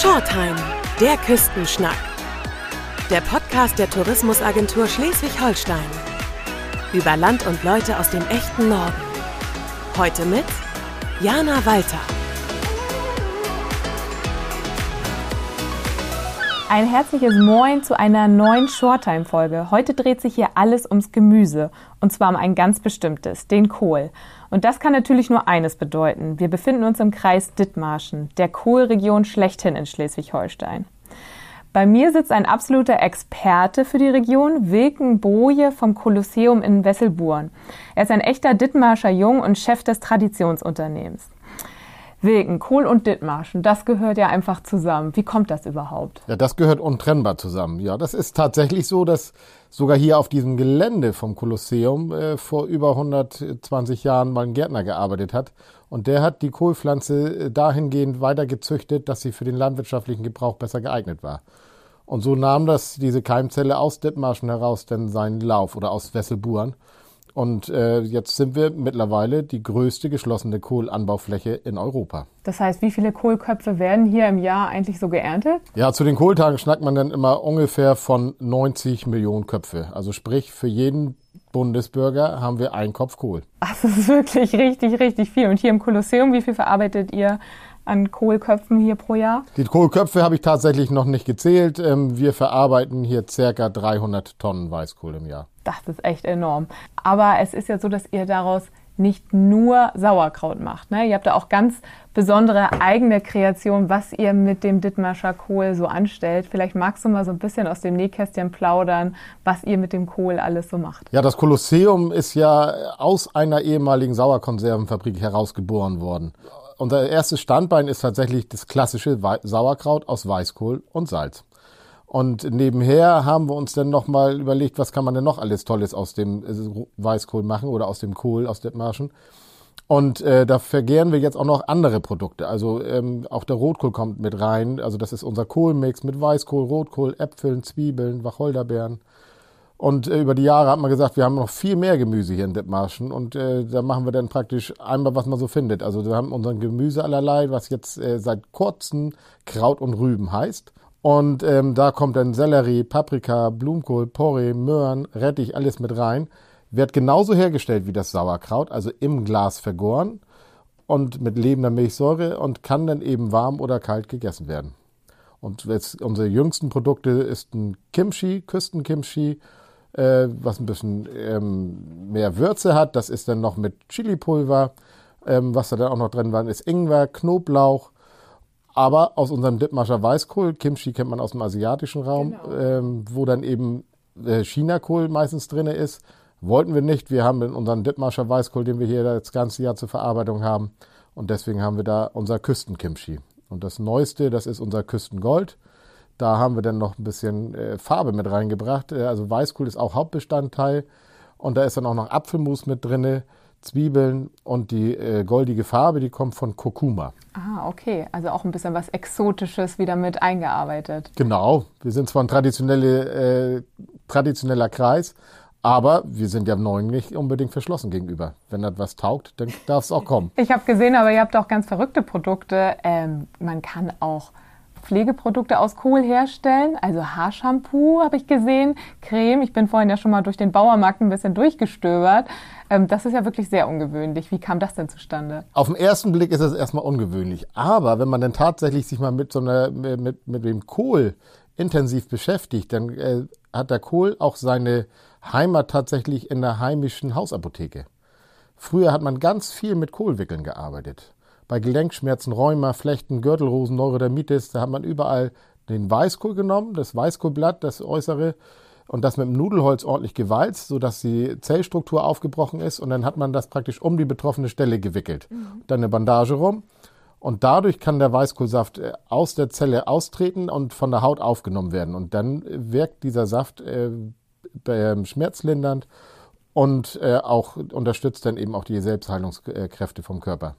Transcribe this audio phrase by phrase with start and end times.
[0.00, 0.54] Shortheim,
[1.00, 1.96] der Küstenschnack.
[3.10, 5.90] Der Podcast der Tourismusagentur Schleswig-Holstein.
[6.92, 8.94] Über Land und Leute aus dem echten Norden.
[9.96, 10.44] Heute mit
[11.20, 11.98] Jana Walter.
[16.70, 19.70] Ein herzliches Moin zu einer neuen Shorttime-Folge.
[19.70, 21.70] Heute dreht sich hier alles ums Gemüse.
[21.98, 24.10] Und zwar um ein ganz bestimmtes, den Kohl.
[24.50, 26.38] Und das kann natürlich nur eines bedeuten.
[26.38, 30.84] Wir befinden uns im Kreis Dithmarschen, der Kohlregion schlechthin in Schleswig-Holstein.
[31.72, 37.50] Bei mir sitzt ein absoluter Experte für die Region, Wilken Boje vom Kolosseum in Wesselburen.
[37.94, 41.30] Er ist ein echter Dithmarscher Jung und Chef des Traditionsunternehmens.
[42.20, 45.14] Wilken, Kohl und Dithmarschen, das gehört ja einfach zusammen.
[45.14, 46.20] Wie kommt das überhaupt?
[46.26, 47.78] Ja, das gehört untrennbar zusammen.
[47.78, 49.32] Ja, das ist tatsächlich so, dass
[49.70, 54.82] sogar hier auf diesem Gelände vom Kolosseum äh, vor über 120 Jahren mal ein Gärtner
[54.82, 55.52] gearbeitet hat.
[55.88, 60.56] Und der hat die Kohlpflanze äh, dahingehend weiter gezüchtet, dass sie für den landwirtschaftlichen Gebrauch
[60.56, 61.42] besser geeignet war.
[62.04, 66.74] Und so nahm das diese Keimzelle aus Dithmarschen heraus denn seinen Lauf oder aus Wesselburen.
[67.34, 72.26] Und äh, jetzt sind wir mittlerweile die größte geschlossene Kohlanbaufläche in Europa.
[72.44, 75.60] Das heißt, wie viele Kohlköpfe werden hier im Jahr eigentlich so geerntet?
[75.74, 79.88] Ja, zu den Kohltagen schnackt man dann immer ungefähr von 90 Millionen Köpfe.
[79.92, 81.16] Also sprich, für jeden
[81.52, 83.42] Bundesbürger haben wir einen Kopf Kohl.
[83.60, 85.48] Ach, das ist wirklich richtig, richtig viel.
[85.48, 87.38] Und hier im Kolosseum, wie viel verarbeitet ihr
[87.88, 89.44] an Kohlköpfen hier pro Jahr?
[89.56, 91.78] Die Kohlköpfe habe ich tatsächlich noch nicht gezählt.
[91.78, 95.48] Ähm, wir verarbeiten hier circa 300 Tonnen Weißkohl im Jahr.
[95.64, 96.66] Das ist echt enorm.
[97.02, 98.64] Aber es ist ja so, dass ihr daraus
[98.98, 100.90] nicht nur Sauerkraut macht.
[100.90, 101.06] Ne?
[101.06, 101.76] Ihr habt da auch ganz
[102.14, 106.46] besondere eigene Kreation, was ihr mit dem Dithmarscher Kohl so anstellt.
[106.50, 110.06] Vielleicht magst du mal so ein bisschen aus dem Nähkästchen plaudern, was ihr mit dem
[110.06, 111.06] Kohl alles so macht.
[111.12, 116.32] Ja, das Kolosseum ist ja aus einer ehemaligen Sauerkonservenfabrik herausgeboren worden
[116.78, 121.44] unser erstes Standbein ist tatsächlich das klassische Sauerkraut aus Weißkohl und Salz.
[122.06, 125.92] Und nebenher haben wir uns dann nochmal überlegt, was kann man denn noch alles Tolles
[125.92, 129.12] aus dem äh, Weißkohl machen oder aus dem Kohl, aus Dithmarschen.
[129.88, 132.46] Und äh, da vergehren wir jetzt auch noch andere Produkte.
[132.48, 134.80] Also ähm, auch der Rotkohl kommt mit rein.
[134.80, 139.00] Also das ist unser Kohlmix mit Weißkohl, Rotkohl, Äpfeln, Zwiebeln, Wacholderbeeren.
[139.78, 142.44] Und äh, über die Jahre hat man gesagt, wir haben noch viel mehr Gemüse hier
[142.44, 145.84] in Dithmarschen und äh, da machen wir dann praktisch einmal, was man so findet.
[145.84, 149.12] Also wir haben unseren Gemüse allerlei, was jetzt äh, seit kurzem
[149.46, 150.72] Kraut und Rüben heißt.
[151.00, 156.26] Und ähm, da kommt dann Sellerie, Paprika, Blumenkohl, Porree, Möhren, Rettich, alles mit rein.
[156.72, 160.20] Wird genauso hergestellt wie das Sauerkraut, also im Glas vergoren
[160.88, 164.74] und mit lebender Milchsäure und kann dann eben warm oder kalt gegessen werden.
[165.40, 169.38] Und jetzt unsere jüngsten Produkte ist ein Kimchi, Küstenkimchi
[169.92, 172.96] äh, was ein bisschen ähm, mehr Würze hat.
[172.96, 174.72] Das ist dann noch mit Chilipulver.
[175.26, 177.90] Ähm, was da dann auch noch drin war, ist Ingwer, Knoblauch.
[178.74, 182.56] Aber aus unserem Dithmarscher Weißkohl, Kimchi kennt man aus dem asiatischen Raum, genau.
[182.56, 183.84] ähm, wo dann eben
[184.24, 186.02] äh, Chinakohl meistens drin ist.
[186.40, 187.10] Wollten wir nicht.
[187.10, 190.70] Wir haben unseren Dithmarscher Weißkohl, den wir hier das ganze Jahr zur Verarbeitung haben.
[191.14, 193.18] Und deswegen haben wir da unser Küstenkimchi.
[193.48, 195.58] Und das Neueste, das ist unser Küstengold.
[196.18, 198.92] Da haben wir dann noch ein bisschen äh, Farbe mit reingebracht.
[198.92, 200.84] Äh, also Weißkohl ist auch Hauptbestandteil.
[201.38, 203.22] Und da ist dann auch noch Apfelmus mit drin,
[203.60, 207.12] Zwiebeln und die äh, goldige Farbe, die kommt von Kurkuma.
[207.34, 208.06] Ah, okay.
[208.12, 211.10] Also auch ein bisschen was Exotisches wieder mit eingearbeitet.
[211.16, 211.64] Genau.
[211.82, 213.62] Wir sind zwar ein traditionelle, äh,
[214.06, 215.14] traditioneller Kreis,
[215.62, 218.34] aber wir sind ja im Neuen nicht unbedingt verschlossen gegenüber.
[218.48, 220.30] Wenn das was taugt, dann darf es auch kommen.
[220.36, 222.76] Ich habe gesehen, aber ihr habt auch ganz verrückte Produkte.
[222.84, 224.30] Ähm, man kann auch
[224.88, 226.76] Pflegeprodukte aus Kohl herstellen.
[226.80, 229.42] Also Haarshampoo habe ich gesehen, Creme.
[229.42, 232.26] Ich bin vorhin ja schon mal durch den Bauermarkt ein bisschen durchgestöbert.
[232.70, 234.32] Ähm, das ist ja wirklich sehr ungewöhnlich.
[234.32, 235.44] Wie kam das denn zustande?
[235.52, 237.46] Auf den ersten Blick ist es erstmal ungewöhnlich.
[237.52, 241.16] Aber wenn man dann tatsächlich sich mal mit so einer, mit, mit dem Kohl
[241.56, 244.86] intensiv beschäftigt, dann äh, hat der Kohl auch seine
[245.22, 247.84] Heimat tatsächlich in der heimischen Hausapotheke.
[248.56, 251.12] Früher hat man ganz viel mit Kohlwickeln gearbeitet
[251.48, 255.32] bei Gelenkschmerzen, Rheuma, Flechten, Gürtelrosen, Neurodermitis, da hat man überall
[255.68, 258.34] den Weißkohl genommen, das Weißkohlblatt, das äußere,
[258.88, 262.80] und das mit dem Nudelholz ordentlich gewalzt, sodass die Zellstruktur aufgebrochen ist.
[262.80, 265.28] Und dann hat man das praktisch um die betroffene Stelle gewickelt.
[265.30, 265.62] Mhm.
[265.66, 266.64] Dann eine Bandage rum.
[267.20, 271.72] Und dadurch kann der Weißkohlsaft äh, aus der Zelle austreten und von der Haut aufgenommen
[271.72, 271.94] werden.
[271.94, 273.90] Und dann wirkt dieser Saft äh,
[275.04, 275.86] schmerzlindernd
[276.54, 280.54] und äh, auch unterstützt dann eben auch die Selbstheilungskräfte vom Körper.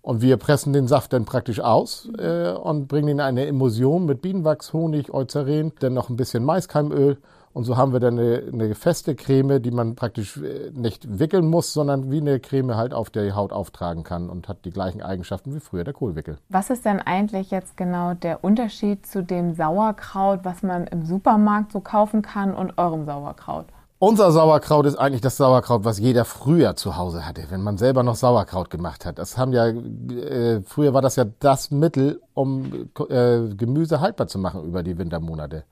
[0.00, 4.06] Und wir pressen den Saft dann praktisch aus äh, und bringen ihn in eine Emulsion
[4.06, 7.18] mit Bienenwachs, Honig, Eucerin, dann noch ein bisschen Maiskeimöl
[7.52, 11.46] Und so haben wir dann eine, eine feste Creme, die man praktisch äh, nicht wickeln
[11.46, 15.02] muss, sondern wie eine Creme halt auf der Haut auftragen kann und hat die gleichen
[15.02, 16.38] Eigenschaften wie früher der Kohlwickel.
[16.48, 21.72] Was ist denn eigentlich jetzt genau der Unterschied zu dem Sauerkraut, was man im Supermarkt
[21.72, 23.66] so kaufen kann und eurem Sauerkraut?
[24.00, 28.04] Unser Sauerkraut ist eigentlich das Sauerkraut, was jeder früher zu Hause hatte, wenn man selber
[28.04, 29.18] noch Sauerkraut gemacht hat.
[29.18, 34.38] Das haben ja äh, früher war das ja das Mittel, um äh, Gemüse haltbar zu
[34.38, 35.64] machen über die Wintermonate.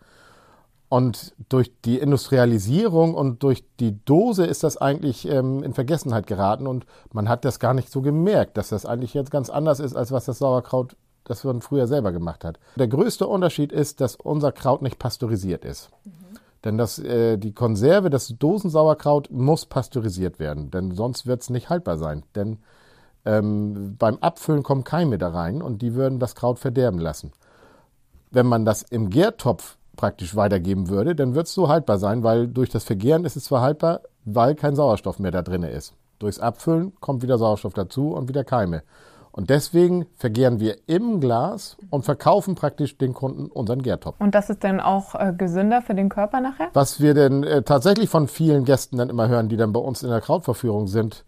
[0.88, 6.66] Und durch die Industrialisierung und durch die Dose ist das eigentlich ähm, in Vergessenheit geraten
[6.66, 9.94] und man hat das gar nicht so gemerkt, dass das eigentlich jetzt ganz anders ist,
[9.94, 12.58] als was das Sauerkraut, das man früher selber gemacht hat.
[12.74, 15.90] Der größte Unterschied ist, dass unser Kraut nicht pasteurisiert ist.
[16.04, 16.25] Mhm.
[16.66, 21.70] Denn das, äh, die Konserve, das Dosensauerkraut muss pasteurisiert werden, denn sonst wird es nicht
[21.70, 22.24] haltbar sein.
[22.34, 22.58] Denn
[23.24, 27.30] ähm, beim Abfüllen kommen Keime da rein und die würden das Kraut verderben lassen.
[28.32, 32.48] Wenn man das im Gärtopf praktisch weitergeben würde, dann wird es so haltbar sein, weil
[32.48, 35.94] durch das Vergären ist es zwar haltbar, weil kein Sauerstoff mehr da drin ist.
[36.18, 38.82] Durchs Abfüllen kommt wieder Sauerstoff dazu und wieder Keime.
[39.36, 44.16] Und deswegen vergären wir im Glas und verkaufen praktisch den Kunden unseren Gärtopf.
[44.18, 46.70] Und das ist dann auch äh, gesünder für den Körper nachher?
[46.72, 50.02] Was wir denn äh, tatsächlich von vielen Gästen dann immer hören, die dann bei uns
[50.02, 51.26] in der Krautverführung sind,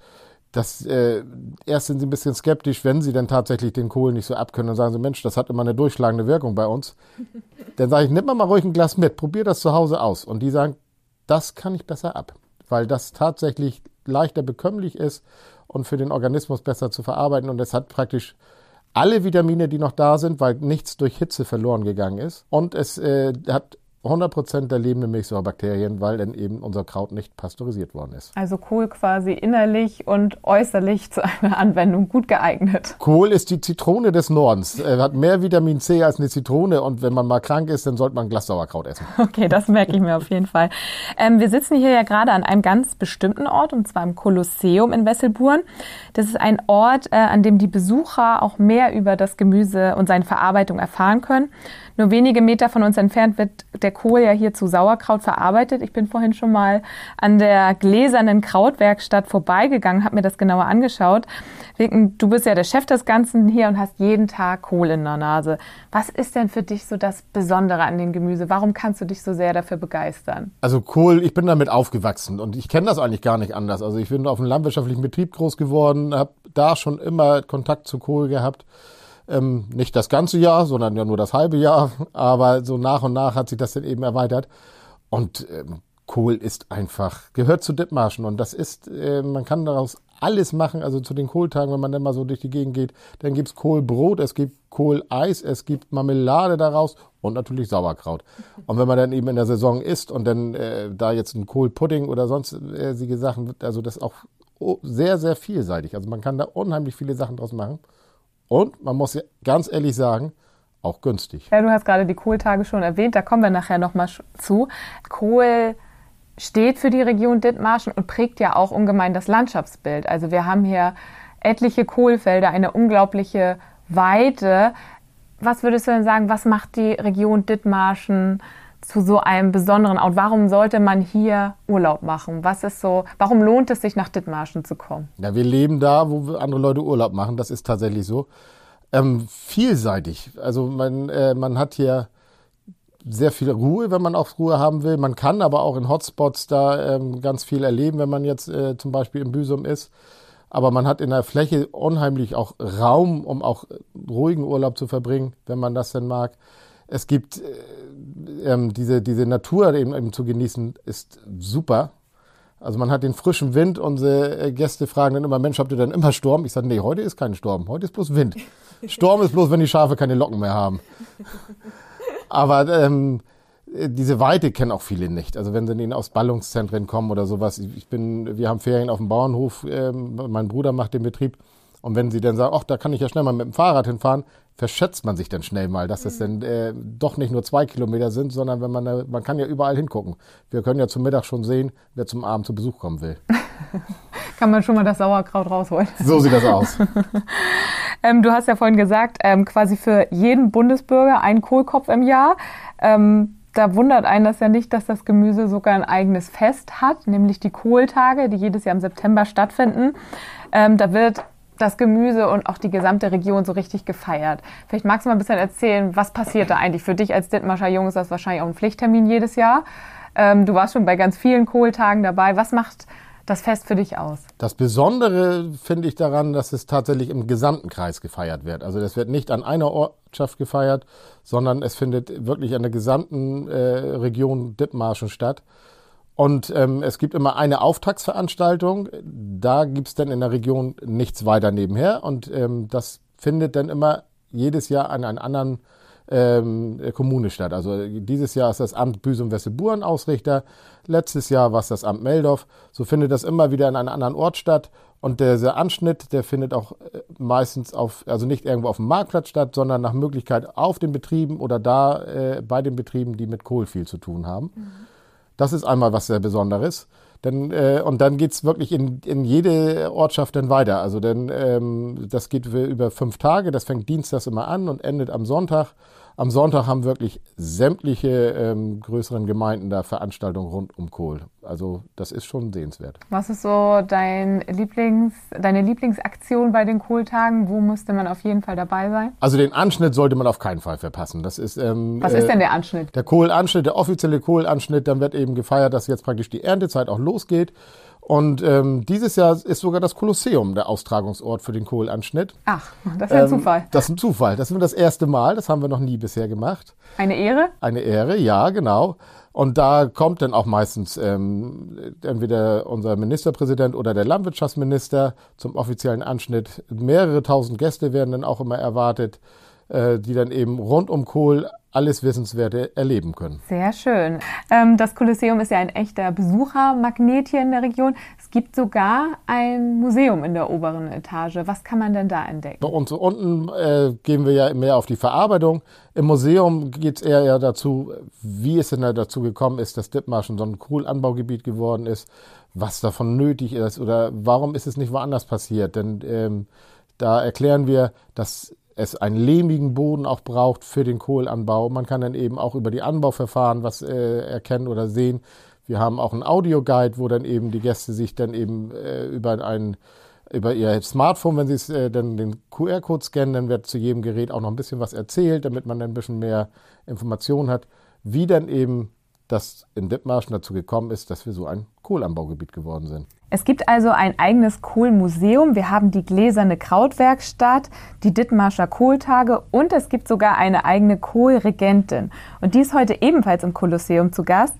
[0.52, 1.22] dass äh,
[1.66, 4.70] erst sind sie ein bisschen skeptisch, wenn sie dann tatsächlich den Kohl nicht so abkönnen
[4.70, 6.96] und sagen sie, Mensch, das hat immer eine durchschlagende Wirkung bei uns.
[7.76, 10.24] dann sage ich, nimm mal, mal ruhig ein Glas mit, probier das zu Hause aus.
[10.24, 10.76] Und die sagen,
[11.26, 12.32] das kann ich besser ab,
[12.70, 15.22] weil das tatsächlich leichter bekömmlich ist
[15.68, 17.48] und für den Organismus besser zu verarbeiten.
[17.48, 18.34] Und es hat praktisch
[18.94, 22.44] alle Vitamine, die noch da sind, weil nichts durch Hitze verloren gegangen ist.
[22.50, 27.94] Und es äh, hat 100% der lebenden Milchsäurebakterien, weil dann eben unser Kraut nicht pasteurisiert
[27.94, 28.32] worden ist.
[28.36, 32.94] Also Kohl quasi innerlich und äußerlich zu einer Anwendung gut geeignet.
[32.98, 34.78] Kohl ist die Zitrone des Nordens.
[34.78, 37.96] Er hat mehr Vitamin C als eine Zitrone und wenn man mal krank ist, dann
[37.96, 39.06] sollte man ein Glas Sauerkraut essen.
[39.18, 40.70] Okay, das merke ich mir auf jeden Fall.
[41.16, 44.92] Ähm, wir sitzen hier ja gerade an einem ganz bestimmten Ort und zwar im Kolosseum
[44.92, 45.62] in Wesselburen.
[46.14, 50.06] Das ist ein Ort, äh, an dem die Besucher auch mehr über das Gemüse und
[50.06, 51.50] seine Verarbeitung erfahren können.
[51.98, 53.50] Nur wenige Meter von uns entfernt wird
[53.82, 55.82] der Kohl ja hier zu Sauerkraut verarbeitet.
[55.82, 56.82] Ich bin vorhin schon mal
[57.16, 61.26] an der gläsernen Krautwerkstatt vorbeigegangen, habe mir das genauer angeschaut.
[61.78, 65.16] Du bist ja der Chef des Ganzen hier und hast jeden Tag Kohl in der
[65.16, 65.58] Nase.
[65.90, 68.48] Was ist denn für dich so das Besondere an dem Gemüse?
[68.48, 70.52] Warum kannst du dich so sehr dafür begeistern?
[70.60, 73.82] Also Kohl, ich bin damit aufgewachsen und ich kenne das eigentlich gar nicht anders.
[73.82, 77.98] Also ich bin auf einem landwirtschaftlichen Betrieb groß geworden, habe da schon immer Kontakt zu
[77.98, 78.64] Kohl gehabt.
[79.28, 81.90] Ähm, nicht das ganze Jahr, sondern ja nur das halbe Jahr.
[82.12, 84.48] Aber so nach und nach hat sich das dann eben erweitert.
[85.10, 88.24] Und ähm, Kohl ist einfach, gehört zu Dithmarschen.
[88.24, 90.82] Und das ist, äh, man kann daraus alles machen.
[90.82, 93.54] Also zu den Kohltagen, wenn man dann mal so durch die Gegend geht, dann gibt's
[93.54, 98.24] Kohlbrot, es gibt Kohleis, es gibt Marmelade daraus und natürlich Sauerkraut.
[98.66, 101.46] Und wenn man dann eben in der Saison isst und dann äh, da jetzt ein
[101.46, 104.14] Kohlpudding oder sonstige Sachen, also das auch
[104.82, 105.94] sehr, sehr vielseitig.
[105.94, 107.78] Also man kann da unheimlich viele Sachen draus machen.
[108.48, 110.32] Und man muss ganz ehrlich sagen,
[110.82, 111.48] auch günstig.
[111.50, 114.08] Ja, du hast gerade die Kohltage schon erwähnt, da kommen wir nachher nochmal
[114.38, 114.68] zu.
[115.08, 115.74] Kohl
[116.38, 120.08] steht für die Region Dithmarschen und prägt ja auch ungemein das Landschaftsbild.
[120.08, 120.94] Also wir haben hier
[121.40, 123.58] etliche Kohlfelder, eine unglaubliche
[123.88, 124.72] Weite.
[125.40, 128.42] Was würdest du denn sagen, was macht die Region Dithmarschen
[128.80, 130.16] zu so einem besonderen Ort?
[130.16, 132.44] Warum sollte man hier Urlaub machen?
[132.44, 135.08] Was ist so, warum lohnt es sich nach Dithmarschen zu kommen?
[135.18, 137.36] Ja, wir leben da, wo andere Leute Urlaub machen.
[137.36, 138.26] Das ist tatsächlich so.
[138.92, 140.30] Ähm, vielseitig.
[140.40, 142.08] Also man, äh, man hat hier
[143.08, 144.96] sehr viel Ruhe, wenn man auch Ruhe haben will.
[144.96, 148.76] Man kann aber auch in Hotspots da ähm, ganz viel erleben, wenn man jetzt äh,
[148.76, 149.90] zum Beispiel im Büsum ist.
[150.50, 153.64] Aber man hat in der Fläche unheimlich auch Raum, um auch
[154.08, 156.32] ruhigen Urlaub zu verbringen, wenn man das denn mag.
[156.88, 161.92] Es gibt äh, ähm, diese, diese Natur eben, eben zu genießen, ist super.
[162.60, 163.78] Also man hat den frischen Wind.
[163.78, 166.44] Unsere äh, Gäste fragen dann immer, Mensch, habt ihr denn immer Sturm?
[166.44, 167.68] Ich sage, nee, heute ist kein Sturm.
[167.68, 168.36] Heute ist bloß Wind.
[168.86, 170.80] Sturm ist bloß, wenn die Schafe keine Locken mehr haben.
[172.28, 173.20] Aber ähm,
[173.66, 175.36] diese Weite kennen auch viele nicht.
[175.36, 177.58] Also wenn sie aus Ballungszentren kommen oder sowas.
[177.58, 179.66] Ich bin, wir haben Ferien auf dem Bauernhof.
[179.68, 181.36] Ähm, mein Bruder macht den Betrieb.
[181.80, 183.86] Und wenn sie dann sagen, ach, da kann ich ja schnell mal mit dem Fahrrad
[183.86, 184.24] hinfahren,
[184.56, 186.40] verschätzt man sich dann schnell mal, dass es mhm.
[186.40, 189.46] dann äh, doch nicht nur zwei Kilometer sind, sondern wenn man, äh, man kann ja
[189.46, 190.16] überall hingucken.
[190.50, 193.16] Wir können ja zum Mittag schon sehen, wer zum Abend zu Besuch kommen will.
[194.38, 195.88] kann man schon mal das Sauerkraut rausholen.
[196.04, 196.76] So sieht das aus.
[198.02, 202.36] ähm, du hast ja vorhin gesagt, ähm, quasi für jeden Bundesbürger ein Kohlkopf im Jahr.
[202.80, 207.06] Ähm, da wundert einen das ja nicht, dass das Gemüse sogar ein eigenes Fest hat,
[207.06, 209.94] nämlich die Kohltage, die jedes Jahr im September stattfinden.
[210.52, 211.24] Ähm, da wird
[211.58, 214.40] das Gemüse und auch die gesamte Region so richtig gefeiert.
[214.68, 216.82] Vielleicht magst du mal ein bisschen erzählen, was passiert da eigentlich?
[216.82, 219.64] Für dich als Dittmarscher Jung ist das wahrscheinlich auch ein Pflichttermin jedes Jahr.
[220.14, 222.36] Ähm, du warst schon bei ganz vielen Kohltagen dabei.
[222.36, 222.86] Was macht
[223.28, 224.20] das Fest für dich aus?
[224.38, 228.64] Das Besondere finde ich daran, dass es tatsächlich im gesamten Kreis gefeiert wird.
[228.64, 230.86] Also das wird nicht an einer Ortschaft gefeiert,
[231.22, 235.42] sondern es findet wirklich an der gesamten äh, Region Dithmarschen statt.
[236.18, 238.88] Und ähm, es gibt immer eine Auftaktsveranstaltung.
[239.04, 242.02] Da gibt es dann in der Region nichts weiter nebenher.
[242.02, 245.60] Und ähm, das findet dann immer jedes Jahr an einer anderen
[246.10, 247.52] ähm, Kommune statt.
[247.52, 250.42] Also dieses Jahr ist das Amt Büsum-Wesseburen Ausrichter,
[250.88, 252.48] letztes Jahr war es das Amt Meldorf.
[252.72, 254.70] So findet das immer wieder an einem anderen Ort statt.
[255.00, 259.28] Und dieser Anschnitt, der findet auch äh, meistens auf, also nicht irgendwo auf dem Marktplatz
[259.28, 263.44] statt, sondern nach Möglichkeit auf den Betrieben oder da äh, bei den Betrieben, die mit
[263.44, 264.50] Kohl viel zu tun haben.
[264.56, 264.88] Mhm.
[265.38, 266.88] Das ist einmal was sehr Besonderes.
[267.24, 270.80] Denn, äh, und dann geht's wirklich in, in jede Ortschaft dann weiter.
[270.82, 275.10] Also denn, ähm, das geht über fünf Tage, das fängt dienstags immer an und endet
[275.10, 275.72] am Sonntag.
[276.18, 281.20] Am Sonntag haben wirklich sämtliche ähm, größeren Gemeinden da Veranstaltungen rund um Kohl.
[281.42, 282.98] Also das ist schon sehenswert.
[283.08, 287.48] Was ist so dein Lieblings, deine Lieblingsaktion bei den Kohltagen?
[287.48, 289.12] Wo müsste man auf jeden Fall dabei sein?
[289.20, 291.22] Also den Anschnitt sollte man auf keinen Fall verpassen.
[291.22, 292.96] Das ist, ähm, Was ist denn der Anschnitt?
[292.96, 294.88] Der Kohlanschnitt, der offizielle Kohlanschnitt.
[294.88, 297.52] Dann wird eben gefeiert, dass jetzt praktisch die Erntezeit auch losgeht.
[298.08, 302.32] Und ähm, dieses Jahr ist sogar das Kolosseum der Austragungsort für den Kohlanschnitt.
[302.46, 303.66] Ach, das ist ein ähm, Zufall.
[303.70, 304.36] Das ist ein Zufall.
[304.36, 305.36] Das ist das erste Mal.
[305.36, 306.74] Das haben wir noch nie bisher gemacht.
[306.96, 307.50] Eine Ehre?
[307.60, 308.96] Eine Ehre, ja, genau.
[309.32, 316.02] Und da kommt dann auch meistens ähm, entweder unser Ministerpräsident oder der Landwirtschaftsminister zum offiziellen
[316.02, 316.64] Anschnitt.
[316.70, 319.20] Mehrere tausend Gäste werden dann auch immer erwartet,
[319.68, 323.40] äh, die dann eben rund um Kohl alles Wissenswerte erleben können.
[323.46, 324.20] Sehr schön.
[324.50, 327.94] Ähm, das Kolosseum ist ja ein echter Besuchermagnet hier in der Region.
[328.18, 331.36] Es gibt sogar ein Museum in der oberen Etage.
[331.44, 332.58] Was kann man denn da entdecken?
[332.60, 335.62] Bei uns unten äh, gehen wir ja mehr auf die Verarbeitung.
[335.94, 340.44] Im Museum geht es eher, dazu, wie es denn dazu gekommen ist, dass Dithmarschen so
[340.44, 342.08] ein Kohlanbaugebiet geworden ist,
[342.54, 345.76] was davon nötig ist oder warum ist es nicht woanders passiert.
[345.76, 346.46] Denn ähm,
[346.96, 351.68] da erklären wir, dass es einen lehmigen Boden auch braucht für den Kohlanbau.
[351.68, 355.20] Man kann dann eben auch über die Anbauverfahren was äh, erkennen oder sehen.
[355.66, 359.44] Wir haben auch einen Audioguide, wo dann eben die Gäste sich dann eben äh, über
[359.44, 359.76] ein
[360.30, 364.02] über ihr Smartphone, wenn sie es äh, dann den QR-Code scannen, dann wird zu jedem
[364.02, 366.50] Gerät auch noch ein bisschen was erzählt, damit man dann ein bisschen mehr
[366.86, 367.66] Informationen hat,
[368.04, 368.92] wie dann eben
[369.28, 373.06] das in Dithmarschen dazu gekommen ist, dass wir so ein Kohlanbaugebiet geworden sind.
[373.30, 375.54] Es gibt also ein eigenes Kohlmuseum.
[375.54, 377.68] Wir haben die gläserne Krautwerkstatt,
[378.02, 382.10] die Dithmarscher Kohltage und es gibt sogar eine eigene Kohlregentin.
[382.40, 384.54] Und die ist heute ebenfalls im Kolosseum zu Gast.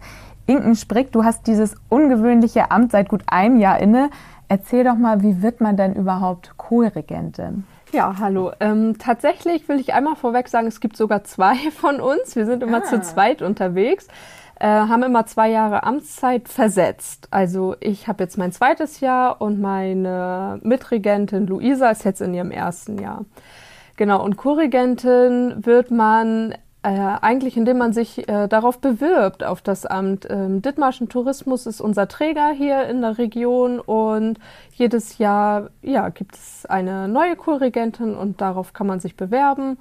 [0.47, 4.11] Inken Sprick, du hast dieses ungewöhnliche Amt seit gut einem Jahr inne.
[4.49, 7.65] Erzähl doch mal, wie wird man denn überhaupt Kohlregentin?
[7.93, 8.53] Ja, hallo.
[8.61, 12.37] Ähm, tatsächlich will ich einmal vorweg sagen, es gibt sogar zwei von uns.
[12.37, 12.85] Wir sind immer ah.
[12.85, 14.09] zu zweit unterwegs
[14.61, 17.29] äh, haben immer zwei Jahre Amtszeit versetzt.
[17.31, 22.51] Also ich habe jetzt mein zweites Jahr und meine Mitregentin Luisa ist jetzt in ihrem
[22.51, 23.25] ersten Jahr.
[23.97, 29.85] Genau, und Korrigentin wird man äh, eigentlich, indem man sich äh, darauf bewirbt, auf das
[29.85, 30.27] Amt.
[30.31, 34.39] Ähm, Dithmarschen Tourismus ist unser Träger hier in der Region und
[34.75, 39.79] jedes Jahr ja, gibt es eine neue Korrigentin und darauf kann man sich bewerben.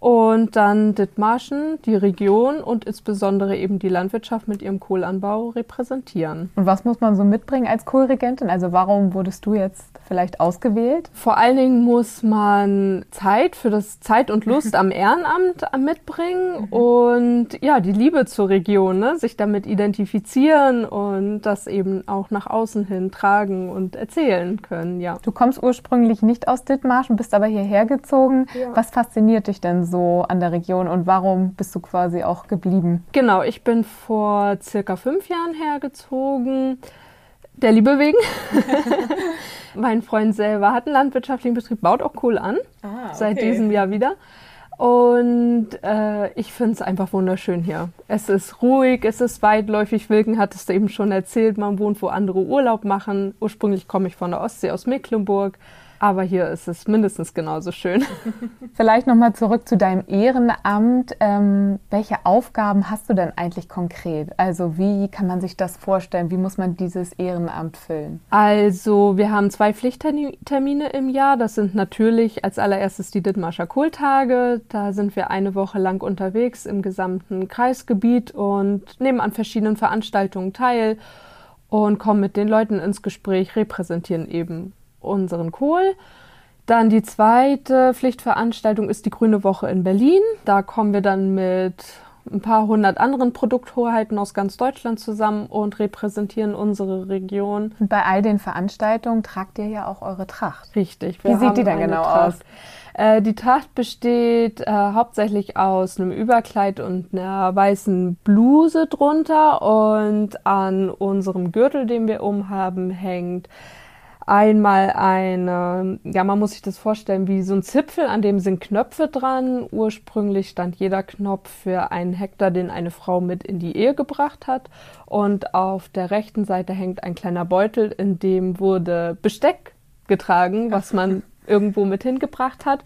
[0.00, 6.50] Und dann Dithmarschen, die Region und insbesondere eben die Landwirtschaft mit ihrem Kohlanbau repräsentieren.
[6.56, 8.48] Und was muss man so mitbringen als Kohlregentin?
[8.48, 11.10] Also warum wurdest du jetzt vielleicht ausgewählt?
[11.12, 16.72] Vor allen Dingen muss man Zeit für das Zeit und Lust am Ehrenamt mitbringen mhm.
[16.72, 19.18] und ja, die Liebe zur Region, ne?
[19.18, 25.18] sich damit identifizieren und das eben auch nach außen hin tragen und erzählen können, ja.
[25.22, 28.46] Du kommst ursprünglich nicht aus Dithmarschen, bist aber hierher gezogen.
[28.58, 28.74] Ja.
[28.74, 33.04] Was fasziniert dich denn so an der Region und warum bist du quasi auch geblieben?
[33.12, 36.78] Genau, ich bin vor circa fünf Jahren hergezogen.
[37.54, 38.18] Der Liebe wegen.
[39.74, 42.56] mein Freund selber hat einen landwirtschaftlichen Betrieb, baut auch Kohle an.
[42.82, 43.14] Ah, okay.
[43.14, 44.14] Seit diesem Jahr wieder.
[44.80, 47.90] Und äh, ich finde es einfach wunderschön hier.
[48.08, 50.08] Es ist ruhig, es ist weitläufig.
[50.08, 53.34] Wilken hat es eben schon erzählt, man wohnt, wo andere Urlaub machen.
[53.40, 55.58] Ursprünglich komme ich von der Ostsee aus Mecklenburg.
[56.02, 58.02] Aber hier ist es mindestens genauso schön.
[58.72, 61.14] Vielleicht nochmal zurück zu deinem Ehrenamt.
[61.20, 64.30] Ähm, welche Aufgaben hast du denn eigentlich konkret?
[64.38, 66.30] Also wie kann man sich das vorstellen?
[66.30, 68.20] Wie muss man dieses Ehrenamt füllen?
[68.30, 71.36] Also wir haben zwei Pflichttermine im Jahr.
[71.36, 74.62] Das sind natürlich als allererstes die Dithmarscher Kohltage.
[74.70, 80.54] Da sind wir eine Woche lang unterwegs im gesamten Kreisgebiet und nehmen an verschiedenen Veranstaltungen
[80.54, 80.96] teil
[81.68, 85.94] und kommen mit den Leuten ins Gespräch, repräsentieren eben unseren Kohl.
[86.66, 90.20] Dann die zweite Pflichtveranstaltung ist die Grüne Woche in Berlin.
[90.44, 91.84] Da kommen wir dann mit
[92.30, 97.74] ein paar hundert anderen Produkthoheiten aus ganz Deutschland zusammen und repräsentieren unsere Region.
[97.80, 100.76] Und bei all den Veranstaltungen tragt ihr ja auch eure Tracht.
[100.76, 101.24] Richtig.
[101.24, 102.34] Wie sieht die denn genau Tracht.
[102.34, 102.38] aus?
[102.94, 110.46] Äh, die Tracht besteht äh, hauptsächlich aus einem Überkleid und einer weißen Bluse drunter und
[110.46, 113.48] an unserem Gürtel, den wir umhaben, hängt
[114.30, 118.60] einmal eine, ja, man muss sich das vorstellen wie so ein Zipfel, an dem sind
[118.60, 119.66] Knöpfe dran.
[119.72, 124.46] Ursprünglich stand jeder Knopf für einen Hektar, den eine Frau mit in die Ehe gebracht
[124.46, 124.70] hat.
[125.04, 129.74] Und auf der rechten Seite hängt ein kleiner Beutel, in dem wurde Besteck
[130.06, 132.84] getragen, was man irgendwo mit hingebracht hat.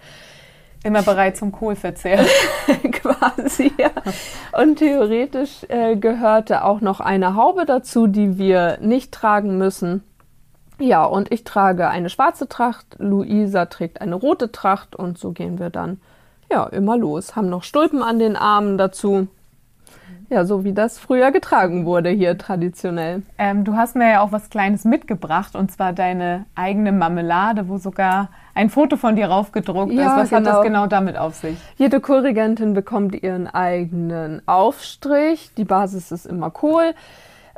[0.82, 2.24] Immer bereit zum Kohlverzehr.
[2.92, 3.90] Quasi, ja.
[4.58, 10.02] Und theoretisch äh, gehörte auch noch eine Haube dazu, die wir nicht tragen müssen.
[10.78, 15.58] Ja, und ich trage eine schwarze Tracht, Luisa trägt eine rote Tracht und so gehen
[15.58, 16.00] wir dann
[16.50, 17.36] ja immer los.
[17.36, 19.28] Haben noch Stulpen an den Armen dazu.
[20.30, 23.22] Ja, so wie das früher getragen wurde hier traditionell.
[23.38, 27.76] Ähm, du hast mir ja auch was Kleines mitgebracht und zwar deine eigene Marmelade, wo
[27.76, 30.16] sogar ein Foto von dir raufgedruckt ja, ist.
[30.16, 30.38] Was genau.
[30.38, 30.82] hat das genau.
[30.82, 31.56] genau damit auf sich?
[31.76, 35.50] Jede Korrigentin bekommt ihren eigenen Aufstrich.
[35.56, 36.94] Die Basis ist immer Kohl.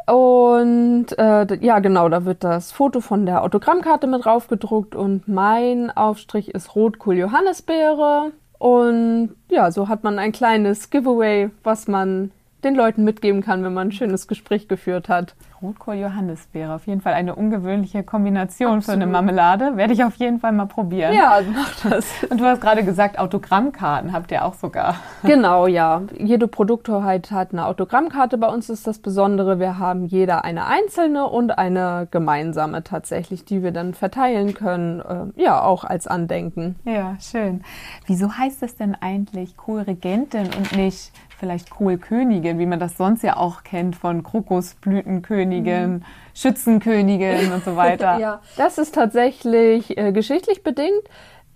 [0.06, 5.90] Und äh, ja, genau, da wird das Foto von der Autogrammkarte mit draufgedruckt und mein
[5.90, 8.30] Aufstrich ist Rotkohl Johannisbeere.
[8.58, 12.30] Und ja, so hat man ein kleines Giveaway, was man
[12.62, 15.34] den Leuten mitgeben kann, wenn man ein schönes Gespräch geführt hat.
[15.62, 18.84] Rotkohl-Johannisbeere, auf jeden Fall eine ungewöhnliche Kombination Absolut.
[18.84, 19.76] für eine Marmelade.
[19.76, 21.14] Werde ich auf jeden Fall mal probieren.
[21.14, 22.06] Ja, mach das.
[22.30, 24.96] Und du hast gerade gesagt, Autogrammkarten habt ihr auch sogar.
[25.22, 26.02] Genau, ja.
[26.18, 28.38] Jede Produkthoheit hat eine Autogrammkarte.
[28.38, 33.62] Bei uns ist das Besondere, wir haben jeder eine einzelne und eine gemeinsame tatsächlich, die
[33.62, 35.00] wir dann verteilen können.
[35.00, 36.76] Äh, ja, auch als Andenken.
[36.84, 37.62] Ja, schön.
[38.06, 43.36] Wieso heißt es denn eigentlich Kohlregentin und nicht vielleicht Kohlkönigin, wie man das sonst ja
[43.36, 46.02] auch kennt von Krokusblütenkönigin, mhm.
[46.34, 48.18] Schützenkönigin und so weiter.
[48.18, 51.02] ja, das ist tatsächlich äh, geschichtlich bedingt,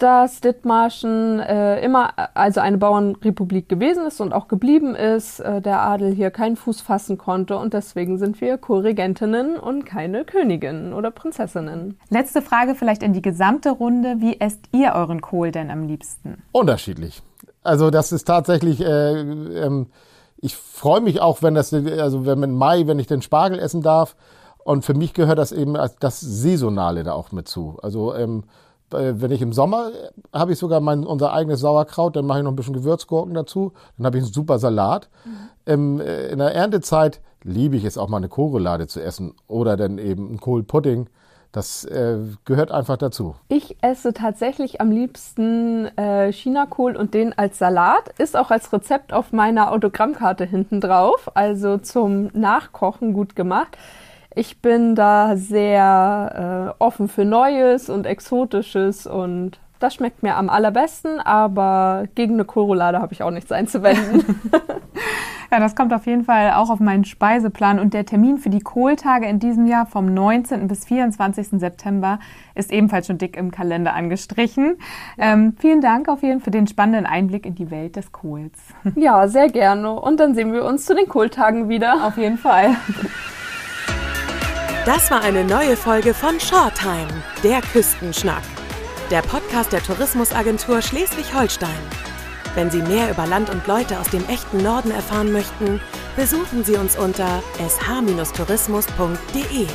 [0.01, 5.81] dass Dithmarschen äh, immer also eine Bauernrepublik gewesen ist und auch geblieben ist, äh, der
[5.81, 11.11] Adel hier keinen Fuß fassen konnte und deswegen sind wir Kohlregentinnen und keine Königinnen oder
[11.11, 11.99] Prinzessinnen.
[12.09, 14.17] Letzte Frage vielleicht in die gesamte Runde.
[14.19, 16.43] Wie esst ihr euren Kohl denn am liebsten?
[16.53, 17.23] Unterschiedlich.
[17.63, 19.89] Also das ist tatsächlich, äh, ähm,
[20.43, 23.83] ich freue mich auch, wenn das, also wenn im Mai, wenn ich den Spargel essen
[23.83, 24.17] darf.
[24.65, 27.79] Und für mich gehört das eben das Saisonale da auch mit zu.
[27.83, 28.45] Also ähm,
[28.91, 29.91] wenn ich im Sommer
[30.33, 33.73] habe ich sogar mein, unser eigenes Sauerkraut, dann mache ich noch ein bisschen Gewürzgurken dazu,
[33.97, 35.09] dann habe ich einen super Salat.
[35.25, 35.31] Mhm.
[35.67, 39.99] Ähm, in der Erntezeit liebe ich es auch mal eine Kohlroulade zu essen oder dann
[39.99, 41.09] eben einen Kohlpudding.
[41.53, 43.35] Das äh, gehört einfach dazu.
[43.49, 48.15] Ich esse tatsächlich am liebsten äh, Chinakohl und den als Salat.
[48.19, 51.31] Ist auch als Rezept auf meiner Autogrammkarte hinten drauf.
[51.35, 53.77] Also zum Nachkochen gut gemacht.
[54.33, 60.49] Ich bin da sehr äh, offen für Neues und Exotisches und das schmeckt mir am
[60.49, 64.25] allerbesten, aber gegen eine Kohlroulade habe ich auch nichts einzuwenden.
[65.51, 67.79] ja, das kommt auf jeden Fall auch auf meinen Speiseplan.
[67.79, 70.69] Und der Termin für die Kohltage in diesem Jahr vom 19.
[70.69, 71.49] bis 24.
[71.61, 72.19] September
[72.55, 74.77] ist ebenfalls schon dick im Kalender angestrichen.
[75.17, 75.33] Ja.
[75.33, 78.59] Ähm, vielen Dank auf jeden Fall für den spannenden Einblick in die Welt des Kohls.
[78.97, 79.93] Ja, sehr gerne.
[79.93, 82.07] Und dann sehen wir uns zu den Kohltagen wieder.
[82.07, 82.77] Auf jeden Fall.
[84.85, 87.09] Das war eine neue Folge von Shorttime,
[87.43, 88.60] der Küstenschnack
[89.11, 91.81] der Podcast der Tourismusagentur Schleswig-Holstein.
[92.55, 95.81] Wenn Sie mehr über Land und Leute aus dem echten Norden erfahren möchten,
[96.17, 99.67] besuchen Sie uns unter sh-tourismus.de.